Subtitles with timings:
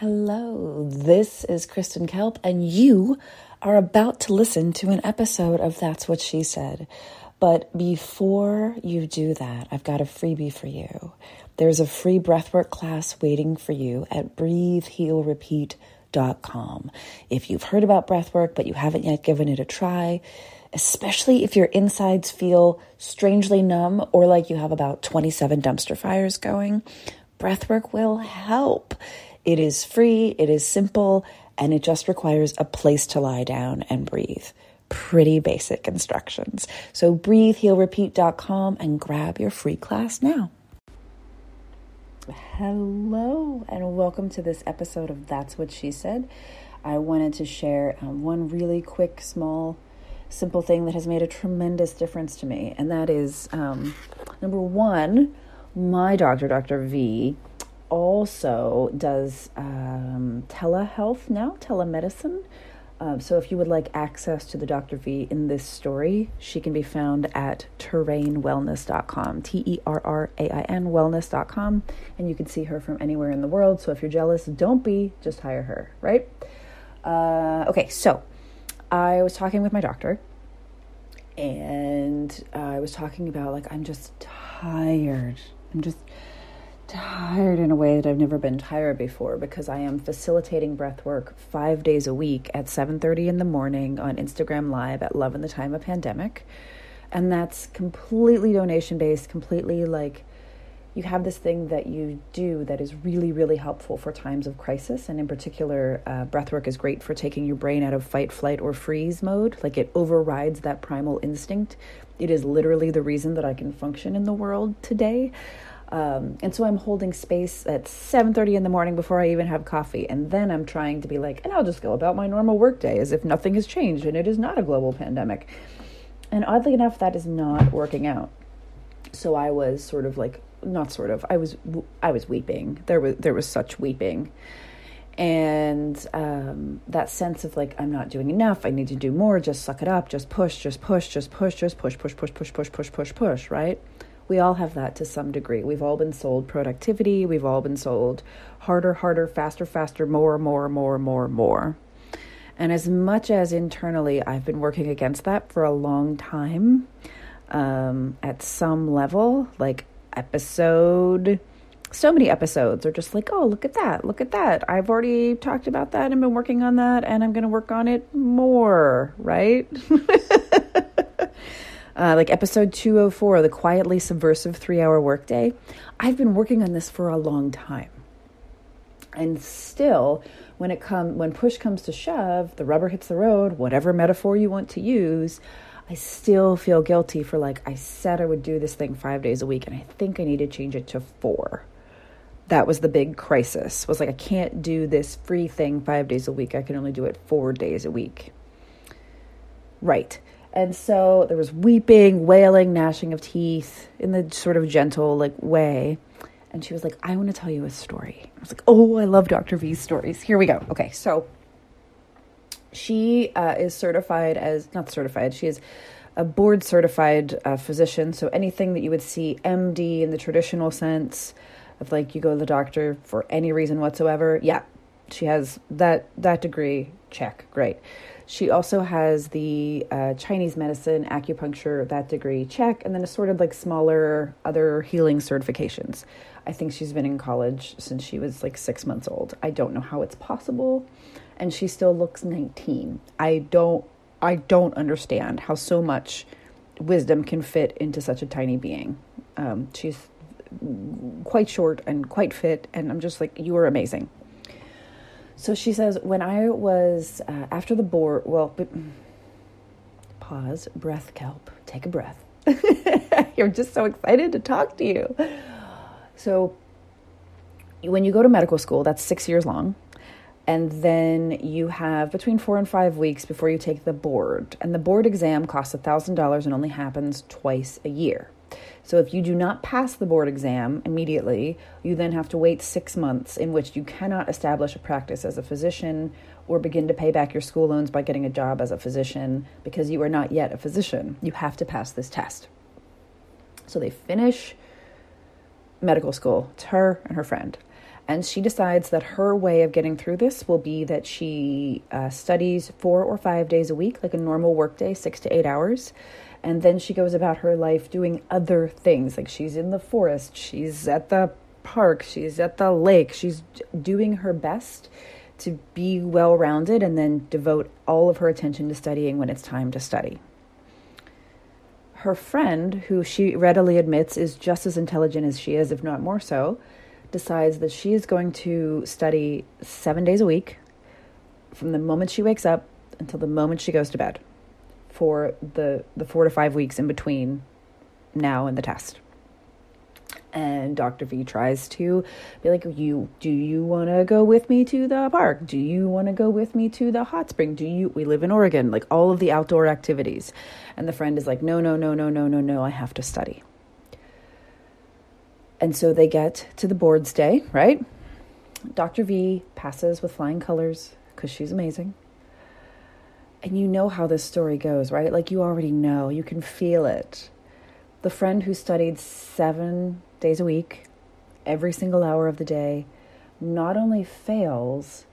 [0.00, 3.18] Hello, this is Kristen Kalp, and you
[3.60, 6.86] are about to listen to an episode of That's What She Said.
[7.38, 11.12] But before you do that, I've got a freebie for you.
[11.58, 16.90] There's a free breathwork class waiting for you at breathehealrepeat.com.
[17.28, 20.22] If you've heard about breathwork but you haven't yet given it a try,
[20.72, 26.38] especially if your insides feel strangely numb or like you have about 27 dumpster fires
[26.38, 26.80] going,
[27.38, 28.94] breathwork will help.
[29.44, 31.24] It is free, it is simple,
[31.56, 34.44] and it just requires a place to lie down and breathe.
[34.90, 36.68] Pretty basic instructions.
[36.92, 40.50] So breathehealrepeat.com and grab your free class now.
[42.28, 46.28] Hello, and welcome to this episode of That's What She Said.
[46.84, 49.78] I wanted to share um, one really quick, small,
[50.28, 53.94] simple thing that has made a tremendous difference to me, and that is um,
[54.42, 55.34] number one,
[55.74, 56.84] my doctor, Dr.
[56.84, 57.36] V,
[57.90, 62.44] also does um, telehealth now, telemedicine.
[63.00, 64.98] Um, so if you would like access to the Dr.
[64.98, 70.50] V in this story, she can be found at terrainwellness.com, T E R R A
[70.50, 71.82] I N wellness.com,
[72.18, 73.80] and you can see her from anywhere in the world.
[73.80, 76.28] So if you're jealous, don't be, just hire her, right?
[77.02, 78.22] Uh, okay, so
[78.92, 80.20] I was talking with my doctor,
[81.38, 85.40] and uh, I was talking about like, I'm just tired.
[85.72, 85.96] I'm just
[86.90, 91.04] tired in a way that I've never been tired before because I am facilitating breath
[91.04, 95.36] work five days a week at 7:30 in the morning on Instagram Live at Love
[95.36, 96.44] in the Time of Pandemic,
[97.12, 100.24] and that's completely donation based, completely like
[100.94, 104.58] you have this thing that you do that is really really helpful for times of
[104.58, 105.08] crisis.
[105.08, 108.60] And in particular uh, breathwork is great for taking your brain out of fight flight
[108.60, 109.56] or freeze mode.
[109.62, 111.76] Like it overrides that primal instinct.
[112.18, 115.30] It is literally the reason that i can function in the world today
[115.92, 119.64] um, and so I'm holding space at 7:30 in the morning before I even have
[119.64, 122.58] coffee, and then I'm trying to be like, and I'll just go about my normal
[122.58, 125.48] workday as if nothing has changed and it is not a global pandemic.
[126.30, 128.30] And oddly enough, that is not working out.
[129.12, 131.56] So I was sort of like, not sort of, I was,
[132.00, 132.82] I was weeping.
[132.86, 134.30] There was there was such weeping,
[135.18, 138.64] and um, that sense of like I'm not doing enough.
[138.64, 139.40] I need to do more.
[139.40, 140.08] Just suck it up.
[140.08, 140.58] Just push.
[140.58, 141.08] Just push.
[141.08, 141.56] Just push.
[141.56, 141.98] Just push.
[141.98, 142.14] Push.
[142.14, 142.32] Push.
[142.32, 142.52] Push.
[142.52, 142.72] Push.
[142.72, 142.92] Push.
[142.92, 143.14] Push.
[143.16, 143.50] Push.
[143.50, 143.80] Right
[144.30, 145.64] we all have that to some degree.
[145.64, 148.22] We've all been sold productivity, we've all been sold
[148.60, 151.76] harder, harder, faster, faster, more, more, more, more, more.
[152.56, 156.86] And as much as internally I've been working against that for a long time,
[157.48, 161.40] um, at some level, like episode,
[161.90, 164.62] so many episodes are just like, oh, look at that, look at that.
[164.70, 167.72] I've already talked about that and been working on that, and I'm going to work
[167.72, 169.66] on it more, right?
[172.00, 175.52] uh, like episode 204, the quietly subversive three hour workday.
[176.00, 177.90] I've been working on this for a long time.
[179.12, 180.24] And still,
[180.56, 184.34] when it come when push comes to shove, the rubber hits the road, whatever metaphor
[184.34, 185.42] you want to use,
[185.90, 189.42] I still feel guilty for like I said I would do this thing 5 days
[189.42, 191.64] a week and I think I need to change it to 4.
[192.48, 193.86] That was the big crisis.
[193.86, 196.54] Was like I can't do this free thing 5 days a week.
[196.54, 198.32] I can only do it 4 days a week.
[199.82, 200.18] Right.
[200.52, 205.34] And so there was weeping, wailing, gnashing of teeth in the sort of gentle like
[205.40, 205.98] way.
[206.50, 208.32] And she was like, I want to tell you a story.
[208.36, 209.56] I was like, oh, I love Dr.
[209.56, 210.22] V's stories.
[210.22, 210.64] Here we go.
[210.70, 211.28] Okay, so
[212.72, 215.60] she uh, is certified as, not certified, she is
[216.16, 218.12] a board certified uh, physician.
[218.12, 221.34] So anything that you would see MD in the traditional sense
[221.78, 224.62] of like you go to the doctor for any reason whatsoever, yeah,
[225.10, 226.90] she has that that degree.
[227.10, 227.78] Check, great.
[228.30, 233.52] She also has the uh, Chinese medicine, acupuncture, that degree check, and then assorted like
[233.52, 236.04] smaller other healing certifications.
[236.46, 239.34] I think she's been in college since she was like six months old.
[239.42, 240.86] I don't know how it's possible,
[241.38, 243.00] and she still looks 19.
[243.18, 243.84] I don't,
[244.22, 246.24] I don't understand how so much
[246.78, 248.96] wisdom can fit into such a tiny being.
[249.36, 250.06] Um, she's
[251.24, 254.08] quite short and quite fit, and I'm just like, you are amazing.
[255.40, 258.68] So she says, when I was uh, after the board, well, but,
[260.20, 262.22] pause, breath, Kalp, take a breath.
[263.38, 265.16] You're just so excited to talk to you.
[266.14, 266.54] So,
[267.80, 269.76] when you go to medical school, that's six years long.
[270.46, 274.58] And then you have between four and five weeks before you take the board.
[274.60, 278.28] And the board exam costs $1,000 and only happens twice a year.
[278.82, 282.62] So if you do not pass the board exam immediately, you then have to wait
[282.62, 286.12] six months in which you cannot establish a practice as a physician
[286.48, 289.46] or begin to pay back your school loans by getting a job as a physician
[289.62, 291.16] because you are not yet a physician.
[291.22, 292.48] You have to pass this test.
[293.66, 294.56] So they finish
[295.80, 297.56] medical school, it's her and her friend.
[298.08, 302.10] And she decides that her way of getting through this will be that she uh,
[302.10, 305.92] studies four or five days a week, like a normal workday, six to eight hours.
[306.42, 309.16] And then she goes about her life doing other things.
[309.16, 311.30] Like she's in the forest, she's at the
[311.62, 313.42] park, she's at the lake, she's
[313.80, 314.88] doing her best
[315.38, 319.42] to be well rounded and then devote all of her attention to studying when it's
[319.42, 320.18] time to study.
[321.94, 326.00] Her friend, who she readily admits is just as intelligent as she is, if not
[326.00, 326.58] more so,
[327.10, 330.58] decides that she is going to study seven days a week
[331.52, 332.68] from the moment she wakes up
[332.98, 334.20] until the moment she goes to bed
[334.88, 337.42] for the, the four to five weeks in between
[338.14, 339.00] now and the test.
[340.32, 341.06] And Dr.
[341.06, 342.04] V tries to
[342.42, 345.44] be like, "You do you want to go with me to the park?
[345.44, 347.56] Do you want to go with me to the hot spring?
[347.56, 347.88] Do you?
[347.88, 350.32] We live in Oregon, like all of the outdoor activities."
[350.76, 352.62] And the friend is like, "No, no, no, no, no, no, no.
[352.62, 353.42] I have to study."
[355.60, 357.84] And so they get to the boards day, right?
[358.74, 359.04] Dr.
[359.04, 361.94] V passes with flying colors because she's amazing.
[363.42, 365.12] And you know how this story goes, right?
[365.12, 367.30] Like you already know, you can feel it.
[368.02, 370.84] The friend who studied seven days a week,
[371.46, 372.86] every single hour of the day,
[373.40, 375.04] not only fails,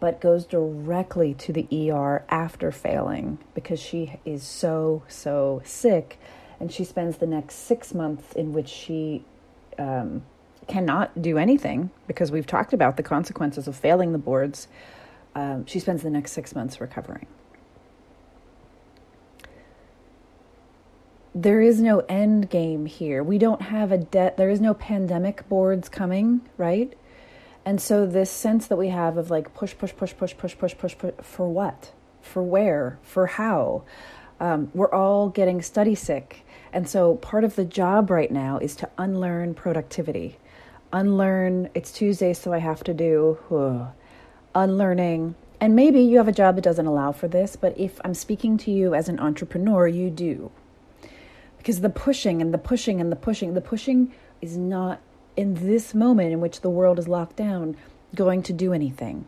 [0.00, 6.18] but goes directly to the ER after failing because she is so, so sick.
[6.60, 9.24] And she spends the next six months in which she
[9.78, 10.22] um,
[10.66, 14.68] cannot do anything because we've talked about the consequences of failing the boards.
[15.34, 17.26] Um, she spends the next six months recovering.
[21.34, 23.22] There is no end game here.
[23.22, 24.36] We don't have a debt.
[24.36, 26.92] There is no pandemic boards coming, right?
[27.64, 30.76] And so this sense that we have of like push, push, push, push, push, push,
[30.76, 31.92] push, push for what?
[32.22, 32.98] For where?
[33.02, 33.84] For how?
[34.40, 38.76] Um, we're all getting study sick and so part of the job right now is
[38.76, 40.36] to unlearn productivity.
[40.92, 43.38] Unlearn, it's Tuesday, so I have to do
[44.54, 45.34] unlearning.
[45.60, 48.58] And maybe you have a job that doesn't allow for this, but if I'm speaking
[48.58, 50.50] to you as an entrepreneur, you do.
[51.56, 55.00] Because the pushing and the pushing and the pushing, the pushing is not
[55.36, 57.76] in this moment in which the world is locked down
[58.14, 59.26] going to do anything.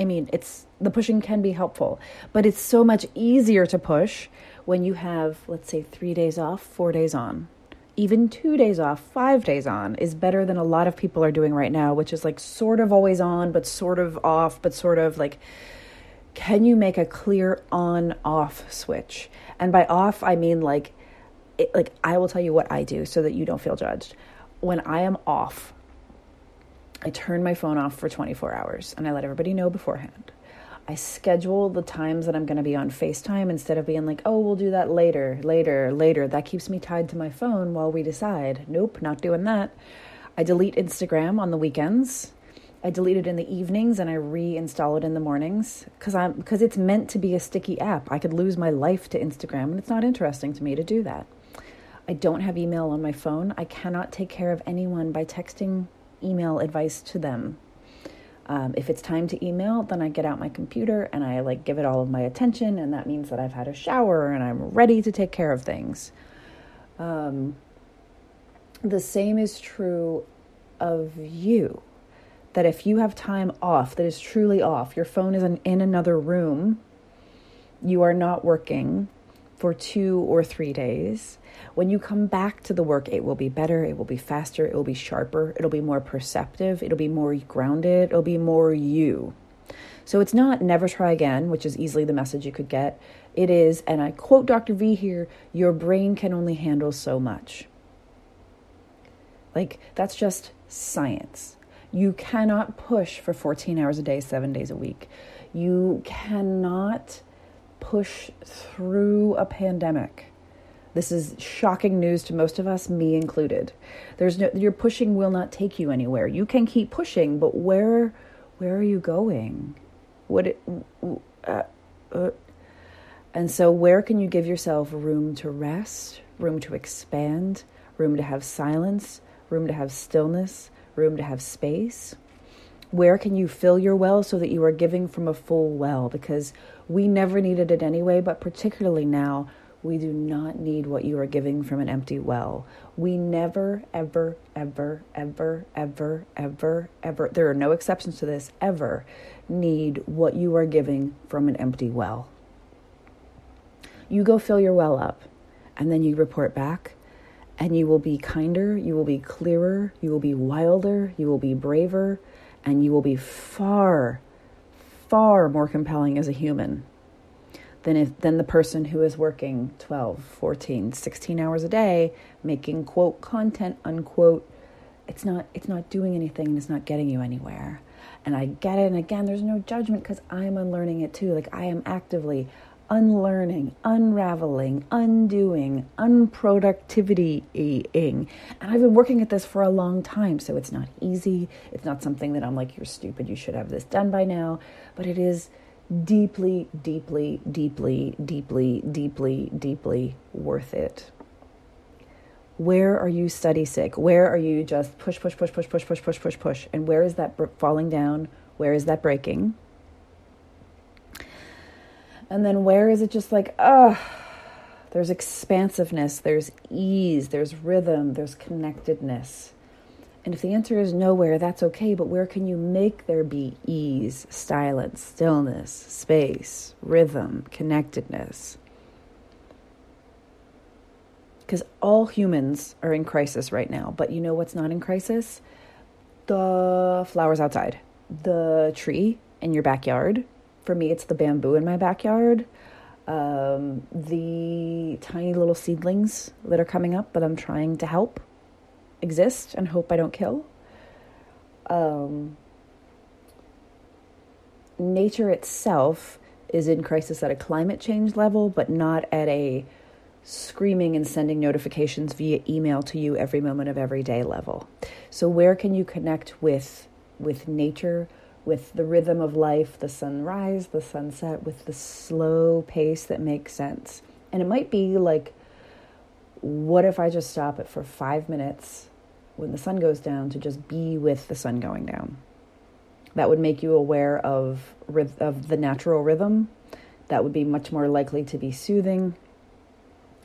[0.00, 2.00] I mean, it's the pushing can be helpful,
[2.32, 4.28] but it's so much easier to push
[4.64, 7.48] when you have, let's say, three days off, four days on.
[7.96, 11.30] Even two days off, five days on is better than a lot of people are
[11.30, 14.72] doing right now, which is like sort of always on, but sort of off, but
[14.72, 15.38] sort of like,
[16.32, 19.28] can you make a clear on off switch?
[19.58, 20.94] And by off, I mean like,
[21.58, 24.14] it, like I will tell you what I do so that you don't feel judged.
[24.60, 25.74] When I am off,
[27.02, 30.32] I turn my phone off for 24 hours and I let everybody know beforehand.
[30.86, 34.20] I schedule the times that I'm going to be on FaceTime instead of being like,
[34.26, 36.28] oh, we'll do that later, later, later.
[36.28, 38.64] That keeps me tied to my phone while we decide.
[38.68, 39.74] Nope, not doing that.
[40.36, 42.32] I delete Instagram on the weekends.
[42.82, 46.32] I delete it in the evenings and I reinstall it in the mornings because I'm
[46.32, 48.10] because it's meant to be a sticky app.
[48.10, 51.02] I could lose my life to Instagram and it's not interesting to me to do
[51.02, 51.26] that.
[52.08, 53.54] I don't have email on my phone.
[53.56, 55.88] I cannot take care of anyone by texting
[56.22, 57.58] email advice to them.
[58.46, 61.64] Um, if it's time to email, then I get out my computer and I like
[61.64, 64.42] give it all of my attention, and that means that I've had a shower and
[64.42, 66.10] I'm ready to take care of things.
[66.98, 67.56] Um,
[68.82, 70.24] the same is true
[70.80, 71.82] of you.
[72.54, 75.80] That if you have time off, that is truly off, your phone is in, in
[75.80, 76.80] another room,
[77.80, 79.08] you are not working
[79.60, 81.36] for two or three days,
[81.74, 84.66] when you come back to the work, it will be better, it will be faster,
[84.66, 88.72] it will be sharper, it'll be more perceptive, it'll be more grounded, it'll be more
[88.72, 89.34] you.
[90.06, 92.98] So it's not never try again, which is easily the message you could get.
[93.34, 94.72] It is, and I quote Dr.
[94.72, 97.66] V here, your brain can only handle so much.
[99.54, 101.56] Like, that's just science.
[101.92, 105.06] You cannot push for 14 hours a day, seven days a week.
[105.52, 107.20] You cannot
[107.80, 110.26] push through a pandemic.
[110.92, 113.72] This is shocking news to most of us, me included.
[114.16, 116.26] There's no your pushing will not take you anywhere.
[116.26, 118.12] You can keep pushing, but where
[118.58, 119.76] where are you going?
[120.26, 120.62] What it,
[121.44, 121.62] uh,
[122.12, 122.30] uh.
[123.32, 127.62] and so where can you give yourself room to rest, room to expand,
[127.96, 132.16] room to have silence, room to have stillness, room to have space?
[132.90, 136.08] Where can you fill your well so that you are giving from a full well?
[136.08, 136.52] Because
[136.90, 139.48] we never needed it anyway, but particularly now,
[139.80, 142.66] we do not need what you are giving from an empty well.
[142.96, 149.06] We never, ever, ever, ever, ever, ever, ever, there are no exceptions to this, ever
[149.48, 152.28] need what you are giving from an empty well.
[154.08, 155.22] You go fill your well up
[155.76, 156.94] and then you report back
[157.56, 161.38] and you will be kinder, you will be clearer, you will be wilder, you will
[161.38, 162.18] be braver,
[162.64, 164.20] and you will be far,
[165.10, 166.84] far more compelling as a human
[167.82, 172.12] than if than the person who is working 12, 14, 16 hours a day
[172.44, 174.48] making quote content unquote
[175.08, 177.82] it's not it's not doing anything and it's not getting you anywhere.
[178.24, 181.34] And I get it and again there's no judgment cuz I'm unlearning it too.
[181.34, 182.46] Like I am actively
[182.90, 188.28] unlearning, unraveling, undoing, unproductivity-ing.
[188.60, 191.48] And I've been working at this for a long time, so it's not easy.
[191.70, 194.58] It's not something that I'm like, you're stupid, you should have this done by now.
[194.96, 195.50] But it is
[196.04, 201.10] deeply, deeply, deeply, deeply, deeply, deeply worth it.
[202.58, 203.96] Where are you study sick?
[203.96, 206.66] Where are you just push, push, push, push, push, push, push, push, push?
[206.72, 208.28] And where is that falling down?
[208.58, 209.54] Where is that breaking?
[212.30, 214.00] And then where is it just like, oh,
[214.92, 219.52] there's expansiveness, there's ease, there's rhythm, there's connectedness.
[220.24, 223.56] And if the answer is nowhere, that's okay, but where can you make there be
[223.66, 228.58] ease, silence, stillness, space, rhythm, connectedness?
[231.40, 235.40] Because all humans are in crisis right now, but you know what's not in crisis?
[236.26, 237.80] The flowers outside,
[238.22, 240.24] the tree in your backyard.
[240.64, 242.46] For me, it's the bamboo in my backyard.
[243.06, 248.20] Um, the tiny little seedlings that are coming up that I'm trying to help
[249.02, 250.46] exist and hope I don't kill.
[251.68, 252.36] Um,
[254.78, 259.64] nature itself is in crisis at a climate change level, but not at a
[260.22, 264.68] screaming and sending notifications via email to you every moment of every day level.
[265.08, 266.86] So where can you connect with
[267.18, 268.08] with nature,
[268.50, 273.52] with the rhythm of life, the sunrise, the sunset, with the slow pace that makes
[273.52, 274.02] sense?
[274.32, 275.32] And it might be like
[276.40, 278.88] what if I just stop it for 5 minutes
[279.36, 282.16] when the sun goes down to just be with the sun going down.
[283.14, 284.74] That would make you aware of
[285.20, 286.48] of the natural rhythm.
[287.06, 289.14] That would be much more likely to be soothing.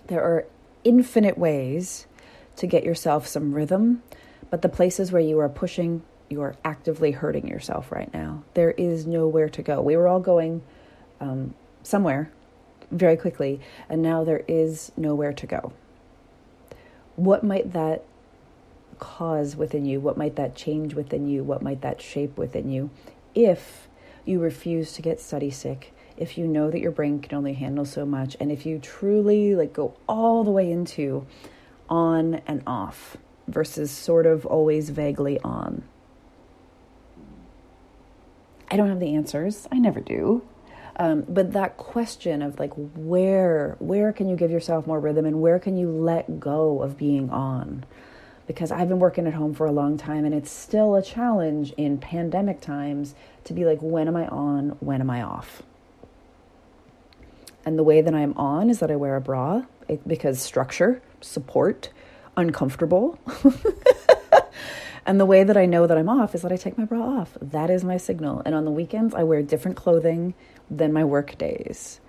[0.08, 0.46] There are
[0.84, 2.08] infinite ways
[2.56, 4.02] to get yourself some rhythm,
[4.50, 8.44] but the places where you are pushing, you are actively hurting yourself right now.
[8.54, 9.82] There is nowhere to go.
[9.82, 10.64] We were all going
[11.20, 11.54] um,
[11.84, 12.32] somewhere
[12.92, 15.74] very quickly, and now there is nowhere to go.
[17.16, 18.04] What might that
[19.00, 20.00] cause within you?
[20.00, 21.44] What might that change within you?
[21.44, 22.90] What might that shape within you
[23.34, 23.88] if
[24.26, 25.94] you refuse to get study sick?
[26.18, 29.56] If you know that your brain can only handle so much, and if you truly
[29.56, 31.26] like go all the way into
[31.90, 33.18] on and off
[33.48, 35.84] versus sort of always vaguely on.
[38.76, 39.70] I don't have the answers.
[39.72, 40.46] I never do.
[40.98, 45.40] Um, but that question of like where where can you give yourself more rhythm and
[45.40, 47.86] where can you let go of being on
[48.48, 51.72] because I've been working at home for a long time and it's still a challenge
[51.78, 53.16] in pandemic times
[53.46, 54.72] to be like, when am I on?
[54.82, 55.64] When am I off?
[57.64, 59.64] And the way that I'm on is that I wear a bra
[60.06, 61.92] because structure, support,
[62.36, 63.18] uncomfortable.
[65.06, 67.02] and the way that I know that I'm off is that I take my bra
[67.02, 67.38] off.
[67.42, 68.42] That is my signal.
[68.46, 70.34] And on the weekends, I wear different clothing
[70.70, 72.00] than my work days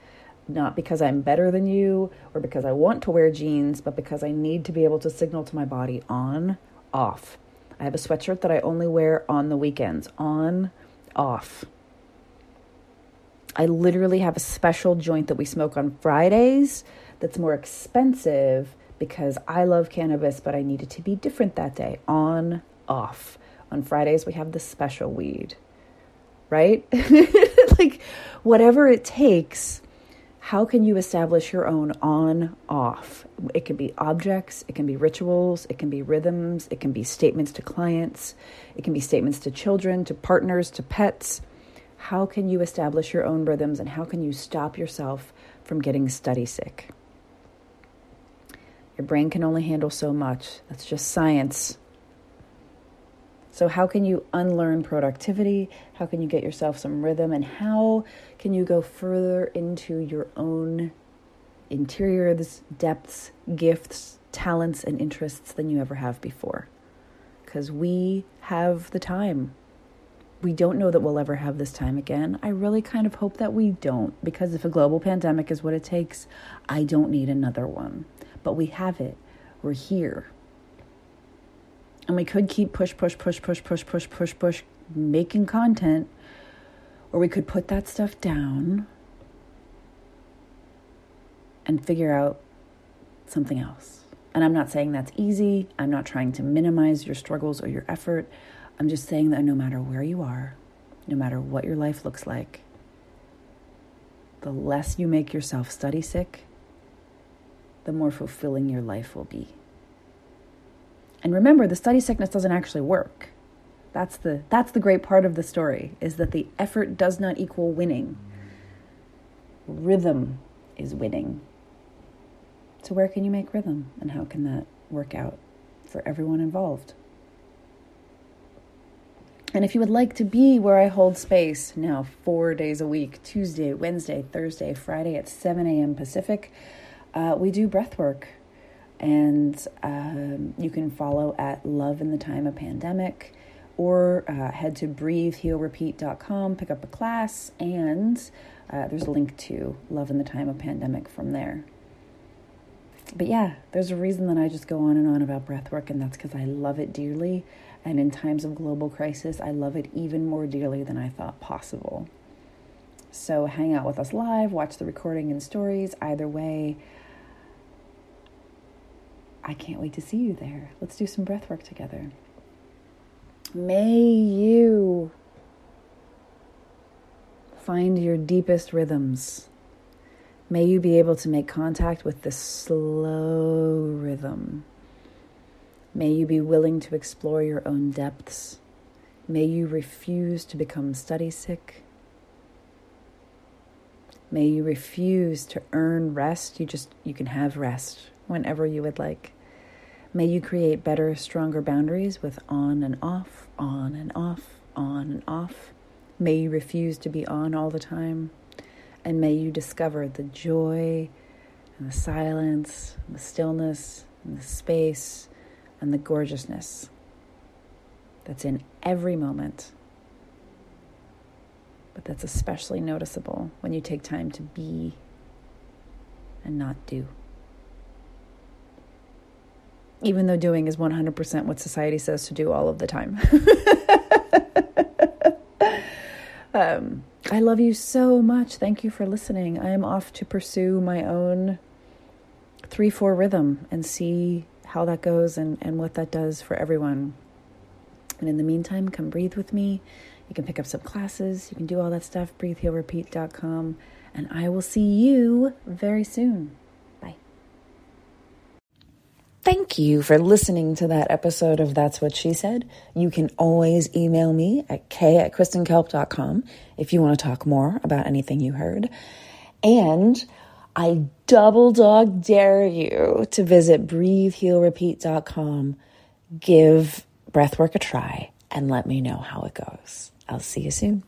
[0.48, 4.22] not because I'm better than you or because I want to wear jeans, but because
[4.22, 6.58] I need to be able to signal to my body on,
[6.92, 7.38] off.
[7.80, 10.70] I have a sweatshirt that I only wear on the weekends, on,
[11.14, 11.64] off.
[13.54, 16.84] I literally have a special joint that we smoke on Fridays
[17.20, 21.74] that's more expensive because I love cannabis, but I need it to be different that
[21.74, 23.38] day, on, off.
[23.70, 25.56] On Fridays, we have the special weed,
[26.50, 26.86] right?
[27.78, 28.00] like,
[28.42, 29.82] whatever it takes
[30.46, 33.26] how can you establish your own on off?
[33.52, 37.02] It can be objects, it can be rituals, it can be rhythms, it can be
[37.02, 38.36] statements to clients,
[38.76, 41.42] it can be statements to children, to partners, to pets.
[41.96, 45.32] How can you establish your own rhythms and how can you stop yourself
[45.64, 46.90] from getting study sick?
[48.96, 50.60] Your brain can only handle so much.
[50.68, 51.76] That's just science.
[53.56, 55.70] So, how can you unlearn productivity?
[55.94, 57.32] How can you get yourself some rhythm?
[57.32, 58.04] And how
[58.38, 60.92] can you go further into your own
[61.70, 66.68] interiors, depths, gifts, talents, and interests than you ever have before?
[67.46, 69.54] Because we have the time.
[70.42, 72.38] We don't know that we'll ever have this time again.
[72.42, 75.72] I really kind of hope that we don't, because if a global pandemic is what
[75.72, 76.26] it takes,
[76.68, 78.04] I don't need another one.
[78.42, 79.16] But we have it.
[79.62, 80.26] We're here
[82.06, 84.62] and we could keep push, push, push, push, push, push, push, push,
[84.94, 86.08] making content,
[87.12, 88.86] or we could put that stuff down
[91.64, 92.40] and figure out
[93.26, 94.04] something else.
[94.34, 95.66] And I'm not saying that's easy.
[95.78, 98.28] I'm not trying to minimize your struggles or your effort.
[98.78, 100.54] I'm just saying that no matter where you are,
[101.06, 102.60] no matter what your life looks like,
[104.42, 106.44] the less you make yourself study sick,
[107.84, 109.48] the more fulfilling your life will be.
[111.22, 113.30] And remember, the study sickness doesn't actually work.
[113.92, 117.38] That's the that's the great part of the story is that the effort does not
[117.38, 118.18] equal winning.
[119.66, 120.38] Rhythm
[120.76, 121.40] is winning.
[122.82, 125.38] So where can you make rhythm and how can that work out
[125.84, 126.92] for everyone involved?
[129.54, 132.86] And if you would like to be where I hold space now, four days a
[132.86, 135.94] week Tuesday, Wednesday, Thursday, Friday at 7 a.m.
[135.94, 136.52] Pacific,
[137.14, 138.28] uh, we do breath work.
[138.98, 143.34] And um, you can follow at Love in the Time of Pandemic
[143.76, 148.30] or uh, head to breathehealrepeat.com, pick up a class, and
[148.70, 151.64] uh, there's a link to Love in the Time of Pandemic from there.
[153.14, 155.90] But yeah, there's a reason that I just go on and on about breath work,
[155.90, 157.44] and that's because I love it dearly.
[157.84, 161.38] And in times of global crisis, I love it even more dearly than I thought
[161.38, 162.08] possible.
[163.12, 165.94] So hang out with us live, watch the recording and stories.
[166.02, 166.76] Either way,
[169.46, 170.72] I can't wait to see you there.
[170.80, 172.10] Let's do some breath work together.
[173.54, 175.10] May you
[177.56, 179.48] find your deepest rhythms.
[180.50, 184.64] May you be able to make contact with the slow rhythm
[185.96, 188.58] May you be willing to explore your own depths.
[189.26, 191.84] May you refuse to become study sick.
[194.30, 196.60] May you refuse to earn rest.
[196.60, 199.32] You just you can have rest whenever you would like.
[200.16, 205.22] May you create better, stronger boundaries with on and off, on and off, on and
[205.28, 205.74] off.
[206.18, 208.30] May you refuse to be on all the time.
[209.04, 211.10] And may you discover the joy
[211.78, 215.28] and the silence, and the stillness, and the space
[215.82, 216.88] and the gorgeousness
[218.24, 219.70] that's in every moment.
[221.92, 224.94] But that's especially noticeable when you take time to be
[226.42, 227.06] and not do.
[230.02, 233.18] Even though doing is 100% what society says to do all of the time.
[236.54, 238.56] um, I love you so much.
[238.56, 239.58] Thank you for listening.
[239.58, 241.58] I am off to pursue my own
[242.68, 247.14] 3 4 rhythm and see how that goes and, and what that does for everyone.
[248.18, 249.80] And in the meantime, come breathe with me.
[250.28, 251.50] You can pick up some classes.
[251.50, 252.32] You can do all that stuff.
[252.38, 253.76] BreatheHealRepeat.com.
[254.14, 256.56] And I will see you very soon.
[259.46, 262.68] Thank you for listening to that episode of That's What She Said.
[262.96, 266.42] You can always email me at k at kristenkalp.com
[266.76, 268.90] if you want to talk more about anything you heard.
[269.62, 270.16] And
[270.74, 275.76] I double dog dare you to visit breathehealrepeat.com,
[276.40, 280.10] give breathwork a try, and let me know how it goes.
[280.28, 281.04] I'll see you soon.